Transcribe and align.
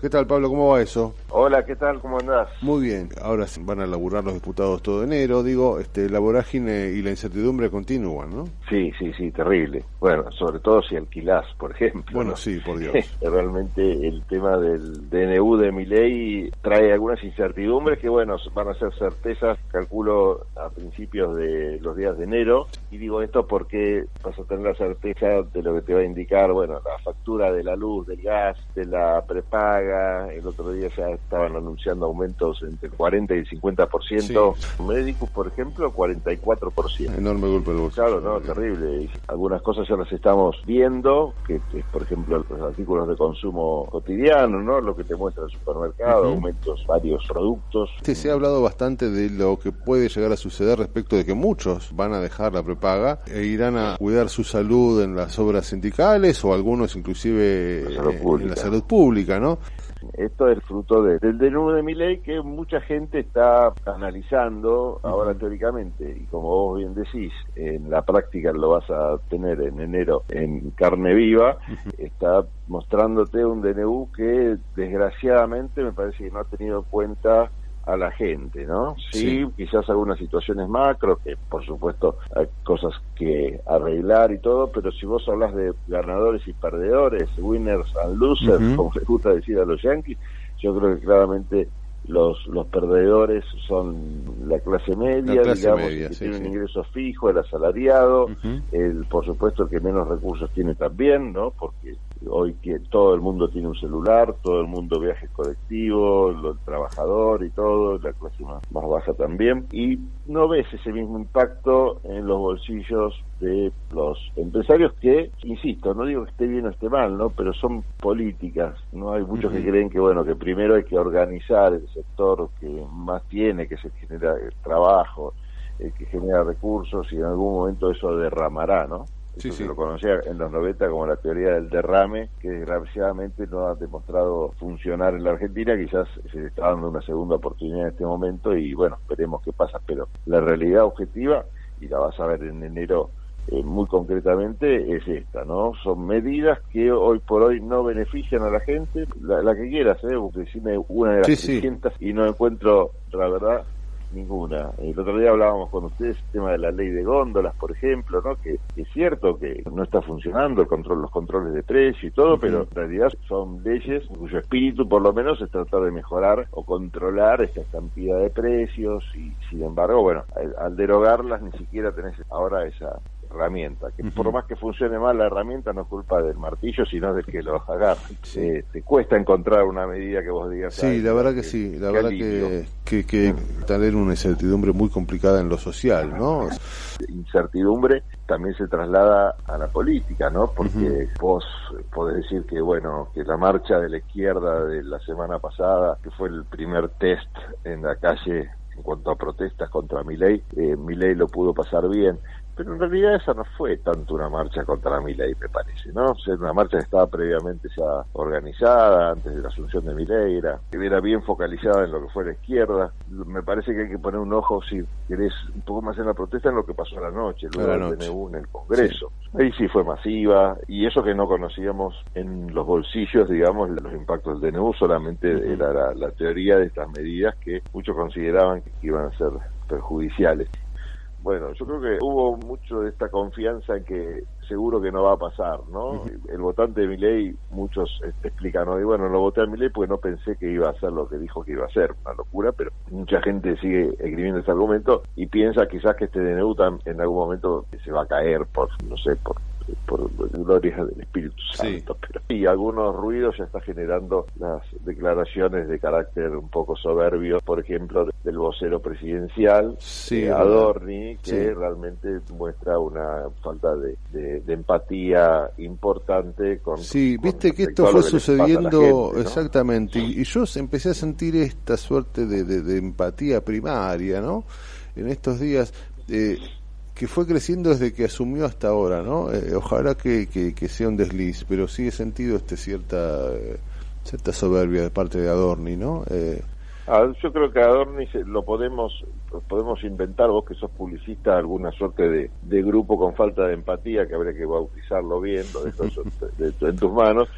¿Qué 0.00 0.08
tal, 0.08 0.26
Pablo? 0.26 0.48
¿Cómo 0.48 0.68
va 0.68 0.80
eso? 0.80 1.14
Hola, 1.32 1.64
¿qué 1.64 1.76
tal? 1.76 2.00
¿Cómo 2.00 2.18
andás? 2.18 2.48
Muy 2.60 2.82
bien. 2.82 3.08
Ahora 3.22 3.46
van 3.60 3.80
a 3.80 3.86
laburar 3.86 4.24
los 4.24 4.34
diputados 4.34 4.82
todo 4.82 5.04
enero. 5.04 5.44
Digo, 5.44 5.78
este, 5.78 6.10
la 6.10 6.18
vorágine 6.18 6.88
y 6.88 7.02
la 7.02 7.10
incertidumbre 7.10 7.70
continúan, 7.70 8.30
¿no? 8.30 8.44
Sí, 8.68 8.90
sí, 8.98 9.12
sí, 9.16 9.30
terrible. 9.30 9.84
Bueno, 10.00 10.30
sobre 10.32 10.58
todo 10.58 10.82
si 10.82 10.96
alquilás, 10.96 11.46
por 11.56 11.70
ejemplo. 11.70 12.12
Bueno, 12.12 12.34
sí, 12.34 12.58
por 12.64 12.78
Dios. 12.80 12.94
Realmente 13.20 13.80
el 14.08 14.24
tema 14.24 14.56
del 14.56 15.08
DNU 15.08 15.56
de 15.56 15.70
mi 15.70 15.86
ley 15.86 16.50
trae 16.62 16.92
algunas 16.92 17.22
incertidumbres 17.22 18.00
que, 18.00 18.08
bueno, 18.08 18.36
van 18.52 18.68
a 18.68 18.74
ser 18.74 18.92
certezas, 18.94 19.56
calculo, 19.68 20.46
a 20.56 20.68
principios 20.70 21.36
de 21.36 21.78
los 21.80 21.96
días 21.96 22.18
de 22.18 22.24
enero. 22.24 22.66
Y 22.90 22.98
digo 22.98 23.22
esto 23.22 23.46
porque 23.46 24.04
vas 24.24 24.36
a 24.36 24.44
tener 24.44 24.66
la 24.66 24.74
certeza 24.74 25.42
de 25.42 25.62
lo 25.62 25.74
que 25.74 25.82
te 25.82 25.94
va 25.94 26.00
a 26.00 26.04
indicar, 26.04 26.52
bueno, 26.52 26.80
la 26.84 26.98
factura 27.04 27.52
de 27.52 27.62
la 27.62 27.76
luz, 27.76 28.06
del 28.08 28.20
gas, 28.20 28.58
de 28.74 28.84
la 28.84 29.24
prepaga 29.24 30.32
el 30.32 30.44
otro 30.44 30.72
día 30.72 30.88
ya 30.96 31.19
estaban 31.24 31.56
anunciando 31.56 32.06
aumentos 32.06 32.62
entre 32.62 32.88
el 32.88 32.94
40 32.94 33.34
y 33.34 33.38
el 33.38 33.48
50%, 33.48 34.84
médicos, 34.86 35.30
por 35.30 35.46
ejemplo, 35.46 35.92
44%. 35.92 37.16
Enorme 37.16 37.48
golpe 37.48 37.72
del 37.72 37.90
Claro, 37.90 38.20
no, 38.20 38.40
terrible. 38.40 39.08
algunas 39.28 39.62
cosas 39.62 39.88
ya 39.88 39.96
las 39.96 40.10
estamos 40.12 40.56
viendo, 40.66 41.34
que, 41.46 41.56
es, 41.56 41.84
por 41.92 42.02
ejemplo, 42.02 42.44
los 42.48 42.60
artículos 42.60 43.08
de 43.08 43.16
consumo 43.16 43.86
cotidiano, 43.90 44.60
¿no? 44.60 44.80
Lo 44.80 44.96
que 44.96 45.04
te 45.04 45.14
muestra 45.14 45.44
el 45.44 45.50
supermercado, 45.50 46.26
aumentos 46.26 46.84
varios 46.86 47.24
productos. 47.26 47.90
se 48.02 48.30
ha 48.30 48.34
hablado 48.34 48.60
bastante 48.62 49.10
de 49.10 49.30
lo 49.30 49.58
que 49.58 49.72
puede 49.72 50.08
llegar 50.08 50.32
a 50.32 50.36
suceder 50.36 50.78
respecto 50.78 51.16
de 51.16 51.24
que 51.24 51.34
muchos 51.34 51.94
van 51.94 52.12
a 52.12 52.20
dejar 52.20 52.52
la 52.52 52.62
prepaga 52.62 53.20
e 53.26 53.44
irán 53.44 53.76
a 53.76 53.96
cuidar 53.96 54.28
su 54.28 54.44
salud 54.44 55.02
en 55.02 55.16
las 55.16 55.38
obras 55.38 55.66
sindicales 55.66 56.44
o 56.44 56.52
algunos 56.52 56.96
inclusive 56.96 57.84
en 57.94 58.48
la 58.48 58.56
salud 58.56 58.84
pública, 58.84 59.38
¿no? 59.38 59.58
Esto 60.14 60.48
es 60.48 60.62
fruto 60.64 61.02
del 61.18 61.38
DNU 61.38 61.70
de 61.72 61.82
mi 61.82 61.94
ley 61.94 62.18
que 62.18 62.40
mucha 62.42 62.80
gente 62.80 63.20
está 63.20 63.72
analizando 63.86 65.00
ahora 65.02 65.34
teóricamente 65.34 66.18
y 66.20 66.24
como 66.26 66.48
vos 66.48 66.78
bien 66.78 66.94
decís, 66.94 67.32
en 67.56 67.90
la 67.90 68.02
práctica 68.02 68.52
lo 68.52 68.70
vas 68.70 68.88
a 68.90 69.18
tener 69.28 69.60
en 69.62 69.80
enero 69.80 70.24
en 70.28 70.70
carne 70.70 71.14
viva, 71.14 71.58
está 71.98 72.44
mostrándote 72.68 73.44
un 73.44 73.62
DNU 73.62 74.10
que 74.14 74.56
desgraciadamente 74.76 75.82
me 75.82 75.92
parece 75.92 76.24
que 76.24 76.30
no 76.30 76.40
ha 76.40 76.44
tenido 76.44 76.78
en 76.78 76.84
cuenta 76.84 77.50
a 77.86 77.96
la 77.96 78.10
gente, 78.10 78.66
¿no? 78.66 78.94
Sí, 79.10 79.46
quizás 79.56 79.88
algunas 79.88 80.18
situaciones 80.18 80.68
macro, 80.68 81.16
que 81.16 81.36
por 81.48 81.64
supuesto 81.64 82.18
hay 82.34 82.46
cosas 82.62 82.92
que 83.16 83.60
arreglar 83.66 84.32
y 84.32 84.38
todo, 84.38 84.70
pero 84.70 84.92
si 84.92 85.06
vos 85.06 85.26
hablas 85.28 85.54
de 85.54 85.72
ganadores 85.88 86.46
y 86.46 86.52
perdedores, 86.52 87.28
winners 87.38 87.92
and 88.04 88.18
losers, 88.18 88.76
como 88.76 88.92
les 88.94 89.04
gusta 89.04 89.30
decir 89.30 89.58
a 89.58 89.64
los 89.64 89.82
yankees, 89.82 90.18
yo 90.60 90.76
creo 90.76 90.94
que 90.94 91.04
claramente 91.04 91.68
los 92.04 92.46
los 92.46 92.66
perdedores 92.68 93.44
son 93.66 94.48
la 94.48 94.58
clase 94.60 94.96
media, 94.96 95.42
digamos, 95.42 95.88
que 95.88 96.08
tiene 96.18 96.36
un 96.38 96.46
ingreso 96.46 96.82
fijo, 96.84 97.30
el 97.30 97.38
asalariado, 97.38 98.28
el 98.72 99.04
por 99.06 99.24
supuesto 99.26 99.64
el 99.64 99.68
que 99.68 99.80
menos 99.80 100.08
recursos 100.08 100.50
tiene 100.52 100.74
también, 100.74 101.32
¿no? 101.32 101.52
Porque 101.58 101.96
hoy 102.28 102.54
que 102.54 102.78
todo 102.90 103.14
el 103.14 103.20
mundo 103.20 103.48
tiene 103.48 103.68
un 103.68 103.74
celular, 103.76 104.34
todo 104.42 104.60
el 104.60 104.66
mundo 104.66 105.00
viajes 105.00 105.30
colectivos, 105.30 106.36
el 106.44 106.58
trabajador 106.64 107.44
y 107.44 107.50
todo, 107.50 107.98
la 107.98 108.12
clase 108.12 108.44
más, 108.44 108.62
baja 108.70 109.12
también, 109.14 109.66
y 109.72 109.98
no 110.26 110.48
ves 110.48 110.66
ese 110.72 110.92
mismo 110.92 111.18
impacto 111.18 112.00
en 112.04 112.26
los 112.26 112.38
bolsillos 112.38 113.14
de 113.40 113.72
los 113.92 114.18
empresarios 114.36 114.92
que, 115.00 115.30
insisto, 115.44 115.94
no 115.94 116.04
digo 116.04 116.24
que 116.24 116.30
esté 116.30 116.46
bien 116.46 116.66
o 116.66 116.70
esté 116.70 116.88
mal, 116.88 117.16
¿no? 117.16 117.30
Pero 117.30 117.54
son 117.54 117.82
políticas, 117.98 118.76
¿no? 118.92 119.12
Hay 119.12 119.24
muchos 119.24 119.52
que 119.52 119.64
creen 119.64 119.88
que, 119.88 119.98
bueno, 119.98 120.24
que 120.24 120.34
primero 120.34 120.74
hay 120.74 120.84
que 120.84 120.98
organizar 120.98 121.72
el 121.72 121.88
sector 121.88 122.50
que 122.60 122.84
más 122.92 123.22
tiene, 123.28 123.66
que 123.66 123.78
se 123.78 123.90
genera 123.90 124.34
trabajo, 124.62 125.32
el 125.78 125.92
que 125.94 126.04
genera 126.06 126.44
recursos 126.44 127.10
y 127.12 127.16
en 127.16 127.24
algún 127.24 127.54
momento 127.54 127.90
eso 127.90 128.14
derramará, 128.16 128.86
¿no? 128.86 129.06
Sí, 129.36 129.52
Se 129.52 129.64
lo 129.64 129.76
conocía 129.76 130.20
en 130.26 130.38
los 130.38 130.50
90 130.50 130.88
como 130.90 131.06
la 131.06 131.16
teoría 131.16 131.52
del 131.52 131.70
derrame, 131.70 132.30
que 132.40 132.50
desgraciadamente 132.50 133.46
no 133.46 133.66
ha 133.66 133.74
demostrado 133.74 134.52
funcionar 134.58 135.14
en 135.14 135.24
la 135.24 135.30
Argentina. 135.30 135.76
Quizás 135.76 136.08
se 136.30 136.40
le 136.40 136.46
está 136.48 136.68
dando 136.68 136.88
una 136.88 137.00
segunda 137.02 137.36
oportunidad 137.36 137.82
en 137.82 137.88
este 137.88 138.04
momento 138.04 138.56
y 138.56 138.74
bueno, 138.74 138.98
veremos 139.08 139.42
qué 139.42 139.52
pasa. 139.52 139.80
Pero 139.86 140.08
la 140.26 140.40
realidad 140.40 140.84
objetiva, 140.84 141.44
y 141.80 141.88
la 141.88 141.98
vas 141.98 142.18
a 142.20 142.26
ver 142.26 142.42
en 142.42 142.62
enero 142.62 143.10
eh, 143.48 143.62
muy 143.64 143.86
concretamente 143.86 144.96
es 144.96 145.08
esta, 145.08 145.44
¿no? 145.44 145.72
Son 145.82 146.06
medidas 146.06 146.60
que 146.70 146.92
hoy 146.92 147.18
por 147.20 147.42
hoy 147.42 147.60
no 147.60 147.82
benefician 147.82 148.42
a 148.42 148.50
la 148.50 148.60
gente, 148.60 149.06
la, 149.22 149.54
que 149.56 149.68
quieras, 149.68 149.98
¿eh? 150.04 150.14
Porque 150.14 150.40
decime 150.40 150.78
una 150.88 151.14
de 151.14 151.28
las 151.28 151.40
sí, 151.40 151.60
y 151.98 152.12
no 152.12 152.26
encuentro, 152.26 152.92
la 153.12 153.28
verdad, 153.28 153.64
ninguna. 154.12 154.70
El 154.78 154.98
otro 154.98 155.18
día 155.18 155.30
hablábamos 155.30 155.70
con 155.70 155.84
ustedes 155.84 156.16
el 156.16 156.32
tema 156.32 156.52
de 156.52 156.58
la 156.58 156.70
ley 156.70 156.88
de 156.88 157.02
góndolas, 157.02 157.54
por 157.56 157.72
ejemplo, 157.72 158.20
¿no? 158.22 158.36
Que, 158.36 158.58
es 158.76 158.88
cierto 158.92 159.38
que 159.38 159.62
no 159.72 159.82
está 159.82 160.02
funcionando 160.02 160.62
el 160.62 160.68
control, 160.68 161.02
los 161.02 161.10
controles 161.10 161.52
de 161.54 161.62
precio 161.62 162.08
y 162.08 162.12
todo, 162.12 162.38
pero 162.38 162.62
en 162.62 162.74
realidad 162.74 163.12
son 163.28 163.62
leyes 163.62 164.06
cuyo 164.06 164.38
espíritu, 164.38 164.88
por 164.88 165.02
lo 165.02 165.12
menos, 165.12 165.40
es 165.40 165.50
tratar 165.50 165.82
de 165.82 165.90
mejorar 165.90 166.48
o 166.50 166.64
controlar 166.64 167.42
esta 167.42 167.62
cantidad 167.70 168.18
de 168.18 168.30
precios 168.30 169.04
y, 169.14 169.32
sin 169.48 169.62
embargo, 169.62 170.02
bueno, 170.02 170.24
al 170.58 170.76
derogarlas 170.76 171.42
ni 171.42 171.52
siquiera 171.52 171.92
tenés 171.92 172.14
ahora 172.30 172.66
esa 172.66 173.00
herramienta, 173.30 173.88
que 173.96 174.04
por 174.10 174.32
más 174.32 174.44
que 174.44 174.56
funcione 174.56 174.98
mal 174.98 175.16
la 175.16 175.26
herramienta 175.26 175.72
no 175.72 175.82
es 175.82 175.88
culpa 175.88 176.20
del 176.22 176.36
martillo, 176.36 176.84
sino 176.84 177.14
del 177.14 177.24
que 177.24 177.42
lo 177.42 177.56
agarra. 177.56 178.00
Eh, 178.36 178.64
te 178.72 178.82
cuesta 178.82 179.16
encontrar 179.16 179.64
una 179.64 179.86
medida 179.86 180.22
que 180.22 180.30
vos 180.30 180.50
digas. 180.50 180.74
Sí, 180.74 181.00
la 181.00 181.12
verdad 181.12 181.34
que 181.34 181.42
sí, 181.42 181.76
la 181.78 181.90
verdad 181.90 182.10
que, 182.10 182.64
que, 182.84 183.04
que 183.04 183.34
tener 183.66 183.96
una 183.96 184.12
incertidumbre 184.12 184.72
muy 184.72 184.88
complicada 184.88 185.40
en 185.40 185.48
lo 185.48 185.58
social, 185.58 186.16
¿no? 186.16 186.48
Incertidumbre 187.08 188.04
también 188.26 188.54
se 188.54 188.68
traslada 188.68 189.34
a 189.46 189.58
la 189.58 189.66
política, 189.66 190.30
¿no? 190.30 190.52
Porque 190.52 191.08
vos 191.20 191.44
podés 191.92 192.22
decir 192.22 192.44
que, 192.44 192.60
bueno, 192.60 193.08
que 193.12 193.24
la 193.24 193.36
marcha 193.36 193.78
de 193.78 193.88
la 193.88 193.98
izquierda 193.98 194.64
de 194.64 194.84
la 194.84 195.00
semana 195.00 195.38
pasada, 195.38 195.98
que 196.02 196.10
fue 196.10 196.28
el 196.28 196.44
primer 196.44 196.90
test 196.90 197.30
en 197.64 197.82
la 197.82 197.96
calle 197.96 198.50
en 198.76 198.82
cuanto 198.82 199.10
a 199.10 199.16
protestas 199.16 199.68
contra 199.68 200.04
mi 200.04 200.16
ley, 200.16 200.42
eh, 200.56 200.76
mi 200.76 200.94
ley 200.94 201.14
lo 201.14 201.26
pudo 201.26 201.52
pasar 201.52 201.88
bien 201.88 202.18
pero 202.60 202.74
en 202.74 202.78
realidad 202.78 203.14
esa 203.14 203.32
no 203.32 203.42
fue 203.56 203.78
tanto 203.78 204.16
una 204.16 204.28
marcha 204.28 204.66
contra 204.66 205.00
Milei, 205.00 205.34
me 205.40 205.48
parece, 205.48 205.90
¿no? 205.94 206.10
O 206.10 206.32
una 206.38 206.52
marcha 206.52 206.76
que 206.76 206.84
estaba 206.84 207.06
previamente 207.06 207.70
ya 207.74 208.04
organizada, 208.12 209.12
antes 209.12 209.34
de 209.34 209.40
la 209.40 209.48
asunción 209.48 209.86
de 209.86 209.94
Milei, 209.94 210.36
era, 210.36 210.60
era 210.70 211.00
bien 211.00 211.22
focalizada 211.22 211.86
en 211.86 211.92
lo 211.92 212.02
que 212.02 212.12
fue 212.12 212.26
la 212.26 212.32
izquierda. 212.32 212.92
Me 213.08 213.42
parece 213.42 213.72
que 213.72 213.84
hay 213.84 213.88
que 213.88 213.98
poner 213.98 214.20
un 214.20 214.34
ojo, 214.34 214.60
si 214.60 214.84
querés, 215.08 215.32
un 215.54 215.62
poco 215.62 215.80
más 215.80 215.96
en 215.96 216.04
la 216.04 216.12
protesta, 216.12 216.50
en 216.50 216.56
lo 216.56 216.66
que 216.66 216.74
pasó 216.74 216.98
a 216.98 217.08
la 217.08 217.10
noche, 217.10 217.48
luego 217.50 217.88
del 217.88 217.98
DNU 217.98 218.28
en 218.28 218.34
el 218.34 218.48
Congreso. 218.48 219.10
Ahí 219.38 219.50
sí 219.52 219.66
fue 219.68 219.82
masiva, 219.82 220.58
y 220.68 220.84
eso 220.84 221.02
que 221.02 221.14
no 221.14 221.26
conocíamos 221.26 221.94
en 222.12 222.54
los 222.54 222.66
bolsillos, 222.66 223.26
digamos, 223.30 223.70
los 223.70 223.94
impactos 223.94 224.38
del 224.38 224.52
DNU, 224.52 224.74
solamente 224.74 225.50
era 225.50 225.72
la, 225.72 225.94
la 225.94 226.10
teoría 226.10 226.58
de 226.58 226.66
estas 226.66 226.90
medidas 226.90 227.34
que 227.36 227.62
muchos 227.72 227.96
consideraban 227.96 228.60
que 228.60 228.70
iban 228.82 229.06
a 229.06 229.16
ser 229.16 229.30
perjudiciales. 229.66 230.50
Bueno, 231.22 231.52
yo 231.52 231.66
creo 231.66 231.80
que 231.80 231.98
hubo 232.00 232.36
mucho 232.38 232.80
de 232.80 232.90
esta 232.90 233.08
confianza 233.08 233.76
en 233.76 233.84
que 233.84 234.24
seguro 234.48 234.80
que 234.80 234.90
no 234.90 235.02
va 235.02 235.12
a 235.12 235.16
pasar, 235.16 235.60
¿no? 235.70 236.04
El 236.28 236.40
votante 236.40 236.80
de 236.80 236.88
mi 236.88 236.96
ley, 236.96 237.34
muchos 237.50 238.00
explican 238.22 238.68
hoy, 238.68 238.82
bueno, 238.84 239.08
lo 239.08 239.20
voté 239.20 239.42
a 239.42 239.46
mi 239.46 239.56
ley 239.56 239.68
porque 239.68 239.88
no 239.88 239.98
pensé 239.98 240.36
que 240.36 240.50
iba 240.50 240.68
a 240.68 240.72
hacer 240.72 240.92
lo 240.92 241.08
que 241.08 241.18
dijo 241.18 241.44
que 241.44 241.52
iba 241.52 241.64
a 241.64 241.68
hacer, 241.68 241.94
una 242.04 242.14
locura, 242.14 242.52
pero 242.52 242.70
mucha 242.90 243.20
gente 243.22 243.56
sigue 243.58 243.90
escribiendo 243.90 244.40
ese 244.40 244.50
argumento 244.50 245.02
y 245.14 245.26
piensa 245.26 245.68
quizás 245.68 245.94
que 245.96 246.06
este 246.06 246.20
DNU 246.20 246.56
en 246.84 247.00
algún 247.00 247.16
momento 247.16 247.66
se 247.84 247.92
va 247.92 248.02
a 248.02 248.06
caer 248.06 248.46
por, 248.46 248.68
no 248.88 248.96
sé, 248.96 249.14
por 249.16 249.36
por 250.08 250.28
gloria 250.30 250.84
del 250.84 251.00
Espíritu 251.00 251.42
Santo. 251.52 251.96
Pero 252.00 252.20
sí, 252.28 252.46
algunos 252.46 252.94
ruidos 252.94 253.36
ya 253.38 253.44
está 253.44 253.60
generando 253.60 254.26
las 254.38 254.62
declaraciones 254.84 255.68
de 255.68 255.78
carácter 255.78 256.36
un 256.36 256.48
poco 256.48 256.76
soberbio, 256.76 257.38
por 257.40 257.60
ejemplo, 257.60 258.08
del 258.24 258.38
vocero 258.38 258.80
presidencial, 258.80 259.76
eh, 260.10 260.30
Adorni, 260.30 261.16
que 261.18 261.54
realmente 261.54 262.20
muestra 262.32 262.78
una 262.78 263.28
falta 263.42 263.74
de, 263.76 263.96
de, 264.12 264.52
empatía 264.52 265.50
importante 265.58 266.58
con... 266.58 266.78
Sí, 266.78 267.16
viste 267.22 267.52
que 267.52 267.64
esto 267.64 267.86
fue 267.86 268.02
sucediendo 268.02 269.12
exactamente, 269.16 269.98
y, 269.98 270.24
yo 270.24 270.44
empecé 270.56 270.90
a 270.90 270.94
sentir 270.94 271.36
esta 271.36 271.76
suerte 271.76 272.26
de, 272.26 272.44
de 272.44 272.78
empatía 272.78 273.44
primaria, 273.44 274.20
¿no? 274.20 274.44
En 274.96 275.08
estos 275.08 275.40
días... 275.40 275.72
Eh, 276.08 276.38
que 277.00 277.08
fue 277.08 277.26
creciendo 277.26 277.70
desde 277.70 277.94
que 277.94 278.04
asumió 278.04 278.44
hasta 278.44 278.68
ahora, 278.68 279.02
¿no? 279.02 279.32
Eh, 279.32 279.54
ojalá 279.54 279.94
que, 279.94 280.28
que, 280.28 280.68
sea 280.68 280.86
un 280.86 280.98
desliz, 280.98 281.46
pero 281.48 281.66
sí 281.66 281.88
he 281.88 281.90
sentido 281.90 282.36
este 282.36 282.58
cierta 282.58 283.30
cierta 284.04 284.34
soberbia 284.34 284.82
de 284.82 284.90
parte 284.90 285.18
de 285.18 285.30
Adorni, 285.30 285.78
¿no? 285.78 286.04
Eh, 286.10 286.42
Ah, 286.92 287.08
yo 287.22 287.32
creo 287.32 287.52
que 287.52 287.60
Adornis 287.60 288.12
lo 288.26 288.44
podemos 288.44 289.04
podemos 289.46 289.84
inventar, 289.84 290.28
vos 290.28 290.44
que 290.44 290.56
sos 290.56 290.72
publicista, 290.72 291.38
alguna 291.38 291.70
suerte 291.70 292.08
de, 292.08 292.30
de 292.42 292.62
grupo 292.62 292.98
con 292.98 293.14
falta 293.14 293.46
de 293.46 293.54
empatía, 293.54 294.08
que 294.08 294.16
habría 294.16 294.34
que 294.34 294.44
bautizarlo 294.44 295.20
bien, 295.20 295.44
lo 295.54 295.62
dejo 295.62 295.84
en 296.66 296.76
tus 296.76 296.92
manos, 296.92 297.28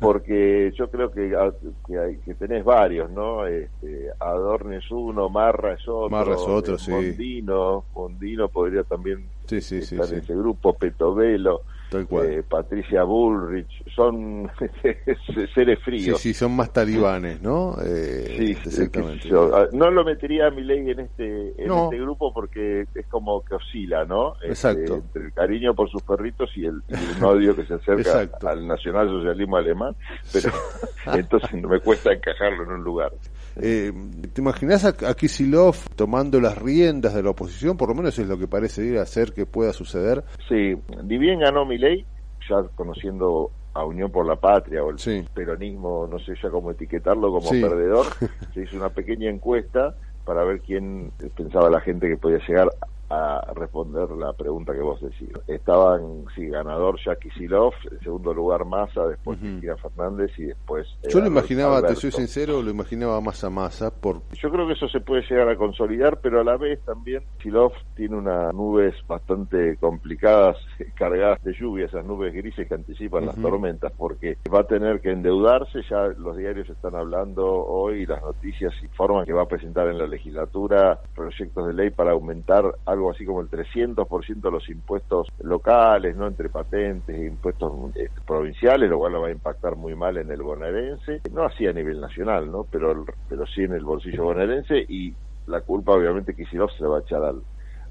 porque 0.00 0.72
yo 0.74 0.90
creo 0.90 1.12
que, 1.12 1.36
ah, 1.36 1.52
que, 1.86 1.98
hay, 1.98 2.16
que 2.20 2.34
tenés 2.34 2.64
varios, 2.64 3.10
¿no? 3.10 3.46
Este, 3.46 4.08
Adorni 4.18 4.76
es 4.76 4.90
uno, 4.90 5.28
Marra 5.28 5.74
es 5.74 5.86
otro, 5.86 6.08
Marra 6.08 6.34
es 6.34 6.40
otro, 6.40 6.78
sí. 6.78 6.90
Mondino, 6.90 7.84
Mondino 7.94 8.48
podría 8.48 8.82
también 8.84 9.28
sí, 9.46 9.60
sí, 9.60 9.76
estar 9.76 10.06
sí, 10.06 10.14
en 10.14 10.20
ese 10.20 10.34
grupo, 10.34 10.72
Petovelo. 10.72 11.62
Eh, 11.94 12.42
Patricia 12.48 13.02
Bullrich, 13.04 13.68
son 13.94 14.50
seres 15.54 15.78
fríos. 15.80 16.18
Sí, 16.20 16.32
sí, 16.32 16.34
son 16.34 16.56
más 16.56 16.72
talibanes, 16.72 17.40
¿no? 17.42 17.76
Eh, 17.84 18.34
sí, 18.36 18.50
exactamente. 18.52 19.28
Ah, 19.32 19.66
no 19.72 19.90
lo 19.90 20.04
metería 20.04 20.46
a 20.46 20.50
mi 20.50 20.62
ley 20.62 20.90
en 20.90 21.00
este 21.00 21.62
en 21.62 21.70
este 21.70 21.98
grupo 21.98 22.32
porque 22.32 22.86
es 22.94 23.06
como 23.08 23.44
que 23.44 23.54
oscila, 23.54 24.04
¿no? 24.04 24.34
Este, 24.36 24.48
Exacto. 24.48 24.94
entre 24.94 25.24
el 25.26 25.32
cariño 25.32 25.74
por 25.74 25.90
sus 25.90 26.02
perritos 26.02 26.50
y 26.56 26.66
el, 26.66 26.82
odio 27.22 27.54
que 27.54 27.64
se 27.64 27.74
acerca 27.74 28.28
al 28.48 28.66
nacionalsocialismo 28.66 29.56
alemán, 29.56 29.94
pero 30.32 30.50
entonces 31.14 31.54
no 31.54 31.68
me 31.68 31.80
cuesta 31.80 32.12
encajarlo 32.12 32.64
en 32.64 32.70
un 32.70 32.84
lugar. 32.84 33.12
Eh, 33.60 33.92
¿Te 34.32 34.40
imaginas 34.40 34.84
a, 34.84 34.88
a, 35.08 35.14
Kisilov 35.14 35.76
tomando 35.96 36.40
las 36.40 36.56
riendas 36.56 37.14
de 37.14 37.22
la 37.22 37.30
oposición? 37.30 37.76
Por 37.76 37.88
lo 37.88 37.94
menos 37.94 38.18
es 38.18 38.26
lo 38.26 38.38
que 38.38 38.48
parece 38.48 38.84
ir 38.84 38.98
a 38.98 39.06
ser 39.06 39.32
que 39.32 39.46
pueda 39.46 39.72
suceder. 39.72 40.24
Sí, 40.48 40.74
ni 41.04 41.18
bien 41.18 41.40
ganó 41.40 41.64
mi 41.64 41.78
ley, 41.78 42.06
ya 42.48 42.62
conociendo 42.74 43.50
a 43.74 43.84
Unión 43.84 44.10
por 44.10 44.26
la 44.26 44.36
Patria 44.36 44.82
o 44.84 44.90
el 44.90 45.28
peronismo, 45.34 46.06
no 46.10 46.18
sé 46.18 46.34
ya 46.42 46.50
cómo 46.50 46.70
etiquetarlo 46.70 47.32
como 47.32 47.50
perdedor, 47.50 48.06
se 48.54 48.62
hizo 48.62 48.76
una 48.76 48.90
pequeña 48.90 49.30
encuesta 49.30 49.94
para 50.24 50.44
ver 50.44 50.60
quién 50.60 51.10
pensaba 51.36 51.70
la 51.70 51.80
gente 51.80 52.08
que 52.08 52.16
podía 52.16 52.38
llegar 52.46 52.68
a 53.12 53.52
responder 53.54 54.10
la 54.10 54.32
pregunta 54.32 54.72
que 54.72 54.80
vos 54.80 55.00
decís. 55.00 55.28
Estaban, 55.46 56.24
sí, 56.34 56.48
ganador 56.48 56.98
Jackie 57.04 57.30
Silov, 57.32 57.74
en 57.90 58.00
segundo 58.00 58.32
lugar 58.32 58.64
Massa, 58.64 59.06
después 59.06 59.38
Cristina 59.38 59.76
Fernández 59.76 60.30
y 60.38 60.44
después... 60.44 60.86
Yo 61.08 61.20
lo 61.20 61.26
imaginaba, 61.26 61.82
te 61.82 61.94
soy 61.94 62.10
sincero, 62.10 62.62
lo 62.62 62.70
imaginaba 62.70 63.20
más 63.20 63.44
a 63.44 63.50
Massa 63.50 63.90
por... 63.90 64.22
Yo 64.32 64.50
creo 64.50 64.66
que 64.66 64.72
eso 64.72 64.88
se 64.88 65.00
puede 65.00 65.22
llegar 65.28 65.48
a 65.50 65.56
consolidar, 65.56 66.20
pero 66.20 66.40
a 66.40 66.44
la 66.44 66.56
vez 66.56 66.80
también 66.86 67.22
Silov 67.42 67.72
tiene 67.94 68.16
unas 68.16 68.54
nubes 68.54 68.94
bastante 69.06 69.76
complicadas, 69.76 70.56
cargadas 70.94 71.42
de 71.44 71.52
lluvia, 71.52 71.86
esas 71.86 72.06
nubes 72.06 72.32
grises 72.32 72.66
que 72.66 72.74
anticipan 72.74 73.26
las 73.26 73.36
tormentas, 73.36 73.92
porque 73.96 74.38
va 74.52 74.60
a 74.60 74.64
tener 74.64 75.02
que 75.02 75.10
endeudarse, 75.10 75.82
ya 75.90 76.06
los 76.16 76.36
diarios 76.36 76.68
están 76.70 76.94
hablando 76.94 77.46
hoy, 77.46 78.06
las 78.06 78.22
noticias 78.22 78.72
informan 78.82 79.26
que 79.26 79.34
va 79.34 79.42
a 79.42 79.48
presentar 79.48 79.88
en 79.88 79.98
la 79.98 80.06
legislatura 80.06 80.98
proyectos 81.14 81.66
de 81.66 81.74
ley 81.74 81.90
para 81.90 82.12
aumentar 82.12 82.64
algo 82.86 83.01
así 83.10 83.24
como 83.24 83.40
el 83.40 83.48
300% 83.48 84.40
de 84.40 84.50
los 84.50 84.68
impuestos 84.68 85.28
locales, 85.40 86.16
no 86.16 86.26
entre 86.26 86.48
patentes 86.48 87.16
e 87.16 87.26
impuestos 87.26 87.94
eh, 87.96 88.08
provinciales, 88.26 88.88
lo 88.88 88.98
cual 88.98 89.12
lo 89.12 89.22
va 89.22 89.28
a 89.28 89.32
impactar 89.32 89.76
muy 89.76 89.94
mal 89.94 90.16
en 90.16 90.30
el 90.30 90.42
bonaerense, 90.42 91.22
no 91.32 91.44
así 91.44 91.66
a 91.66 91.72
nivel 91.72 92.00
nacional, 92.00 92.50
¿no? 92.50 92.66
Pero, 92.70 93.04
pero 93.28 93.46
sí 93.46 93.62
en 93.62 93.72
el 93.72 93.84
bolsillo 93.84 94.24
bonaerense 94.24 94.84
y 94.88 95.14
la 95.46 95.60
culpa 95.62 95.92
obviamente 95.92 96.34
que 96.34 96.44
no 96.52 96.68
se 96.68 96.86
va 96.86 96.98
a 96.98 97.00
echar 97.00 97.24
al, 97.24 97.42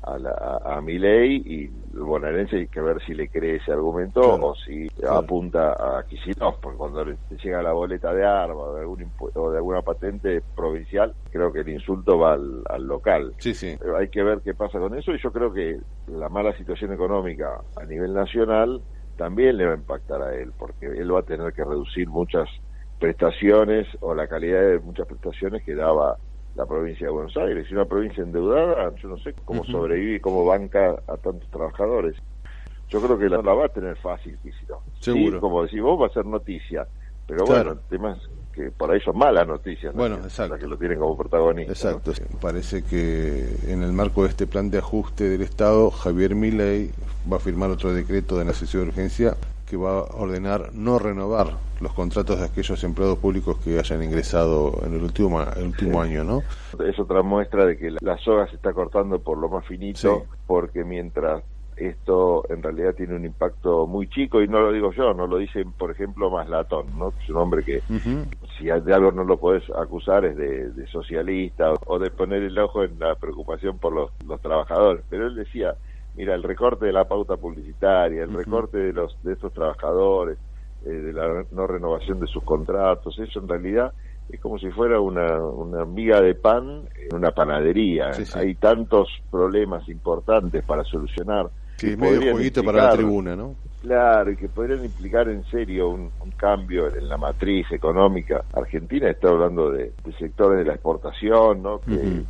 a, 0.04 0.18
la, 0.18 0.32
a, 0.32 0.82
ley 0.82 1.42
y 1.46 1.66
el 1.96 2.04
bonaerense 2.04 2.58
hay 2.58 2.68
que 2.68 2.82
ver 2.82 3.02
si 3.06 3.14
le 3.14 3.30
cree 3.30 3.58
ese 3.58 3.72
argumento 3.72 4.22
o 4.22 4.56
si 4.56 4.88
apunta 5.08 5.74
a 5.74 6.04
Kicillof, 6.04 6.58
porque 6.60 6.78
cuando 6.78 7.06
le 7.06 7.18
llega 7.42 7.62
la 7.62 7.74
boleta 7.74 8.14
de 8.14 8.26
arma 8.26 8.56
o 8.56 8.76
de, 8.76 8.82
algún 8.82 9.12
o 9.36 9.52
de 9.52 9.58
alguna 9.58 9.82
patente 9.82 10.42
provincial, 10.56 11.14
creo 11.32 11.52
que 11.54 11.60
el 11.60 11.70
insulto 11.70 12.18
va 12.18 12.34
al, 12.34 12.84
local. 12.84 13.34
Sí, 13.38 13.54
sí. 13.54 13.78
hay 13.98 14.10
que 14.10 14.24
ver 14.24 14.42
qué 14.42 14.54
pasa 14.54 14.80
con 14.80 14.98
eso 14.98 15.14
y 15.14 15.22
yo 15.22 15.32
creo 15.32 15.54
que 15.54 15.80
la 16.08 16.30
mala 16.30 16.56
situación 16.58 16.92
económica 16.94 17.62
a 17.76 17.86
nivel 17.86 18.14
nacional 18.14 18.82
también 19.18 19.58
le 19.58 19.66
va 19.68 19.74
a 19.74 19.78
impactar 19.78 20.22
a 20.24 20.36
él, 20.36 20.52
porque 20.58 20.88
él 20.88 21.14
va 21.14 21.20
a 21.20 21.24
tener 21.24 21.54
que 21.54 21.64
reducir 21.64 22.10
muchas 22.10 22.50
prestaciones 23.00 23.88
o 24.00 24.16
la 24.16 24.28
calidad 24.28 24.62
de 24.62 24.80
muchas 24.80 25.08
prestaciones 25.08 25.64
que 25.64 25.76
daba 25.76 26.18
la 26.56 26.66
provincia 26.66 27.08
de 27.08 27.14
Buenos 27.14 27.36
Aires. 27.38 27.68
Y 27.70 27.74
una 27.74 27.86
provincia 27.86 28.24
endeudada, 28.24 28.94
yo 28.96 29.10
no 29.10 29.18
sé 29.18 29.34
cómo 29.46 29.64
sobrevive 29.66 30.16
y 30.16 30.20
cómo 30.20 30.46
banca 30.46 31.02
a 31.08 31.18
tantos 31.18 31.50
trabajadores. 31.50 32.16
Yo 32.90 33.02
creo 33.02 33.18
que 33.18 33.30
la, 33.30 33.42
la 33.42 33.54
va 33.54 33.66
a 33.66 33.70
tener 33.70 33.96
fácil, 33.98 34.38
Seguro. 35.00 35.38
Sí, 35.38 35.40
como 35.40 35.64
decís 35.64 35.82
vos, 35.82 36.02
va 36.02 36.08
a 36.08 36.10
ser 36.10 36.26
noticia. 36.26 36.88
Pero 37.26 37.46
bueno, 37.46 37.72
el 37.72 37.80
tema 37.90 38.14
es 38.14 38.30
que 38.54 38.72
ahí 38.92 39.00
son 39.00 39.18
malas 39.18 39.48
noticias. 39.48 39.94
Bueno, 39.96 40.16
exacto. 40.18 40.58
que 40.58 40.68
lo 40.68 40.78
tienen 40.78 41.00
como 41.00 41.16
protagonista. 41.16 41.72
Exacto. 41.72 42.12
Parece 42.42 42.84
que 42.84 43.48
en 43.68 43.84
el 43.84 43.94
marco 43.94 44.24
de 44.24 44.30
este 44.30 44.48
plan 44.48 44.70
de 44.70 44.80
ajuste 44.80 45.30
del 45.30 45.42
Estado, 45.42 45.90
Javier 45.92 46.36
Milei 46.36 46.92
va 47.32 47.38
a 47.38 47.40
firmar 47.40 47.70
otro 47.70 47.94
decreto 47.94 48.38
de 48.38 48.46
necesidad 48.46 48.84
de 48.84 48.90
urgencia 48.90 49.38
que 49.72 49.78
va 49.78 50.00
a 50.00 50.04
ordenar 50.18 50.74
no 50.74 51.00
renovar 51.00 51.48
los 51.80 51.94
contratos 51.94 52.38
de 52.38 52.46
aquellos 52.46 52.84
empleados 52.84 53.18
públicos 53.20 53.58
que 53.64 53.80
hayan 53.80 54.04
ingresado 54.04 54.74
en 54.86 54.96
el 54.96 55.02
último, 55.02 55.42
el 55.42 55.64
último 55.64 56.02
año, 56.02 56.26
¿no? 56.26 56.44
Es 56.86 57.00
otra 57.00 57.24
muestra 57.24 57.66
de 57.66 57.78
que 57.78 57.96
la 58.02 58.18
soga 58.18 58.50
se 58.50 58.58
está 58.58 58.74
cortando 58.74 59.20
por 59.20 59.38
lo 59.38 59.48
más 59.48 59.66
finito, 59.66 60.26
porque 60.46 60.84
mientras 60.84 61.42
esto 61.78 62.44
en 62.50 62.62
realidad 62.62 62.96
tiene 62.96 63.16
un 63.16 63.24
impacto 63.24 63.88
muy 63.88 64.10
chico 64.10 64.42
y 64.42 64.48
no 64.50 64.60
lo 64.60 64.74
digo 64.74 64.92
yo, 64.92 65.14
no 65.14 65.26
lo 65.26 65.38
dice 65.38 65.66
por 65.78 65.90
ejemplo 65.90 66.30
Maslatón, 66.30 66.88
¿no? 66.98 67.14
Es 67.24 67.30
un 67.30 67.38
hombre 67.38 67.64
que 67.64 67.82
si 68.58 68.66
de 68.66 68.94
algo 68.94 69.14
no 69.14 69.24
lo 69.24 69.38
puedes 69.38 69.64
acusar 69.70 70.26
es 70.26 70.36
de, 70.36 70.86
socialista 70.88 71.72
o, 71.86 71.98
de 71.98 72.12
poner 72.12 72.44
el 72.44 72.60
ojo 72.60 72.84
en 72.84 73.00
la 73.00 73.16
preocupación 73.16 73.78
por 73.78 73.94
los, 73.94 74.12
los 74.28 74.42
trabajadores, 74.42 75.02
pero 75.10 75.28
él 75.28 75.36
decía, 75.36 75.76
mira, 76.16 76.36
el 76.36 76.44
recorte 76.44 76.86
de 76.86 76.94
la 76.94 77.06
pauta 77.06 77.38
publicitaria, 77.38 78.24
el 78.24 78.34
recorte 78.34 78.78
de 78.78 78.94
los 78.94 79.18
de 79.24 79.34
estos 79.34 79.54
trabajadores, 79.54 80.38
eh, 80.86 80.90
de 80.90 81.14
la 81.14 81.46
no 81.52 81.68
renovación 81.68 82.20
de 82.20 82.28
sus 82.28 82.44
contratos, 82.44 83.18
eso 83.20 83.40
en 83.40 83.48
realidad 83.48 83.94
es 84.30 84.40
como 84.40 84.58
si 84.58 84.70
fuera 84.72 85.00
una, 85.00 85.40
una 85.40 85.86
miga 85.86 86.22
de 86.22 86.36
pan 86.36 86.88
en 86.98 87.16
una 87.16 87.32
panadería. 87.32 88.12
Hay 88.36 88.56
tantos 88.56 89.10
problemas 89.30 89.88
importantes 89.90 90.64
para 90.64 90.84
solucionar. 90.86 91.50
Que 91.82 91.98
medio 91.98 92.34
jueguito 92.34 92.64
para 92.64 92.84
la 92.84 92.94
tribuna, 92.94 93.36
¿no? 93.36 93.56
Claro, 93.82 94.30
y 94.30 94.38
que 94.38 94.48
podrían 94.48 94.86
implicar 94.86 95.28
en 95.30 95.44
serio 95.46 95.90
un, 95.90 96.12
cambio 96.38 96.88
en 96.96 97.10
la 97.10 97.18
matriz 97.18 97.72
económica. 97.72 98.44
Argentina 98.54 99.10
está 99.10 99.30
hablando 99.30 99.72
de, 99.72 99.92
sectores 100.20 100.60
de 100.60 100.66
la 100.66 100.74
exportación, 100.74 101.62
¿no? 101.62 101.82
que 101.82 102.24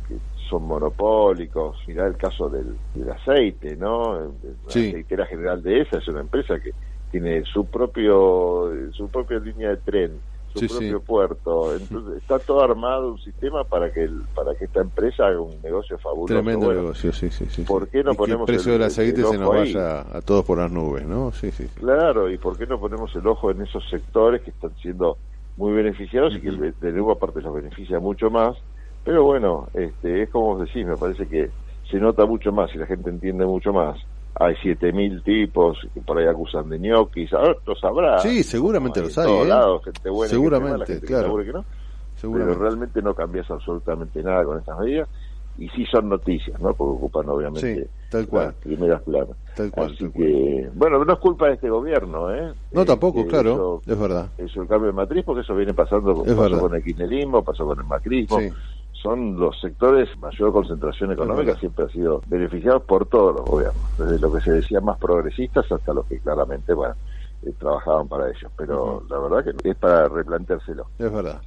son 0.48 0.64
monopólicos. 0.64 1.76
Mirá 1.86 2.06
el 2.06 2.16
caso 2.16 2.48
del, 2.48 2.76
aceite, 3.10 3.76
¿no? 3.76 4.18
La 4.18 4.30
aceitera 4.68 5.26
general 5.26 5.62
de 5.62 5.80
esa 5.80 5.98
es 5.98 6.08
una 6.08 6.20
empresa 6.20 6.58
que 6.60 6.72
tiene 7.10 7.44
su 7.44 7.66
propio 7.66 8.70
su 8.92 9.08
propia 9.08 9.38
línea 9.38 9.70
de 9.70 9.76
tren, 9.76 10.12
su 10.52 10.66
propio 10.66 11.00
puerto. 11.00 11.74
Entonces 11.74 12.18
está 12.18 12.38
todo 12.38 12.62
armado 12.62 13.12
un 13.12 13.18
sistema 13.18 13.64
para 13.64 13.92
que 13.92 14.08
para 14.34 14.54
que 14.54 14.66
esta 14.66 14.80
empresa 14.80 15.26
haga 15.26 15.40
un 15.40 15.60
negocio 15.62 15.98
fabuloso. 15.98 16.34
Tremendo 16.34 16.72
negocio, 16.72 17.12
sí, 17.12 17.30
sí, 17.30 17.46
sí. 17.46 17.62
¿Por 17.62 17.88
qué 17.88 18.02
no 18.02 18.14
ponemos 18.14 18.48
el 18.48 18.54
precio 18.54 18.72
del 18.72 18.82
aceite 18.82 19.22
se 19.22 19.38
nos 19.38 19.48
vaya 19.48 20.00
a 20.00 20.20
todos 20.20 20.44
por 20.44 20.58
las 20.58 20.70
nubes, 20.70 21.06
no? 21.06 21.32
Sí, 21.32 21.50
sí, 21.50 21.66
Claro, 21.74 22.30
y 22.30 22.38
¿por 22.38 22.56
qué 22.56 22.66
no 22.66 22.78
ponemos 22.78 23.14
el 23.16 23.26
ojo 23.26 23.50
en 23.50 23.62
esos 23.62 23.88
sectores 23.88 24.42
que 24.42 24.50
están 24.50 24.74
siendo 24.76 25.18
muy 25.56 25.72
beneficiados 25.72 26.34
y 26.34 26.40
que 26.40 26.48
el 26.48 26.74
de 26.78 26.92
nuevo 26.92 27.12
aparte 27.12 27.40
los 27.40 27.54
beneficia 27.54 27.98
mucho 27.98 28.30
más? 28.30 28.56
Pero 29.04 29.24
bueno, 29.24 29.68
este, 29.74 30.22
es 30.22 30.30
como 30.30 30.58
decís, 30.58 30.86
me 30.86 30.96
parece 30.96 31.26
que 31.28 31.50
se 31.90 31.98
nota 31.98 32.24
mucho 32.24 32.52
más 32.52 32.74
y 32.74 32.78
la 32.78 32.86
gente 32.86 33.10
entiende 33.10 33.44
mucho 33.44 33.72
más. 33.72 33.98
Hay 34.34 34.54
7.000 34.54 35.22
tipos 35.22 35.78
que 35.92 36.00
por 36.00 36.18
ahí 36.18 36.26
acusan 36.26 36.68
de 36.70 36.78
ñoquis, 36.78 37.32
ahora 37.34 37.54
lo 37.66 37.74
sabrá. 37.76 38.18
Sí, 38.18 38.42
seguramente 38.42 39.02
lo 39.02 39.10
sabe. 39.10 39.30
¿eh? 39.42 39.80
gente 39.84 40.10
buena 40.10 40.30
seguramente, 40.30 41.00
claro. 41.00 41.36
Que 41.36 41.52
no. 41.52 41.64
Pero 42.20 42.54
realmente 42.54 43.02
no 43.02 43.14
cambias 43.14 43.50
absolutamente 43.50 44.22
nada 44.22 44.44
con 44.44 44.58
estas 44.58 44.78
medidas 44.78 45.08
y 45.58 45.68
sí 45.70 45.84
son 45.86 46.08
noticias, 46.08 46.58
¿no? 46.60 46.72
Porque 46.72 46.96
ocupan 46.96 47.28
obviamente 47.28 47.88
tal 48.10 48.26
cual. 48.26 48.46
las 48.46 48.54
primeras 48.54 49.02
planas. 49.02 49.36
Tal 49.54 49.70
cual, 49.70 49.92
Así 49.92 50.10
que, 50.10 50.70
bueno, 50.74 51.04
no 51.04 51.12
es 51.12 51.18
culpa 51.18 51.48
de 51.48 51.54
este 51.54 51.68
gobierno, 51.68 52.34
¿eh? 52.34 52.54
No, 52.70 52.84
tampoco, 52.84 53.20
este, 53.20 53.30
claro, 53.32 53.82
es 53.86 53.98
verdad. 53.98 54.30
Eso 54.38 54.62
el 54.62 54.68
cambio 54.68 54.86
de 54.86 54.92
matriz, 54.94 55.24
porque 55.24 55.42
eso 55.42 55.54
viene 55.54 55.74
pasando 55.74 56.22
pasó 56.24 56.58
con 56.58 56.74
el 56.74 56.82
kirchnerismo, 56.82 57.42
pasó 57.42 57.66
con 57.66 57.78
el 57.78 57.84
macrismo. 57.84 58.38
Sí 58.38 58.50
son 58.92 59.38
los 59.38 59.60
sectores 59.60 60.08
mayor 60.18 60.52
concentración 60.52 61.12
económica 61.12 61.56
siempre 61.56 61.86
ha 61.86 61.88
sido 61.88 62.22
beneficiados 62.26 62.82
por 62.82 63.06
todos 63.06 63.34
los 63.36 63.44
gobiernos, 63.44 63.98
desde 63.98 64.18
lo 64.18 64.32
que 64.32 64.40
se 64.40 64.52
decía 64.52 64.80
más 64.80 64.98
progresistas 64.98 65.70
hasta 65.70 65.92
los 65.92 66.06
que 66.06 66.18
claramente 66.20 66.72
bueno 66.72 66.94
eh, 67.42 67.52
trabajaban 67.58 68.08
para 68.08 68.28
ellos, 68.28 68.50
pero 68.56 69.02
la 69.08 69.18
verdad 69.18 69.44
que 69.44 69.70
es 69.70 69.76
para 69.76 70.08
replanteárselo. 70.08 70.86
Es 70.98 71.12
verdad. 71.12 71.40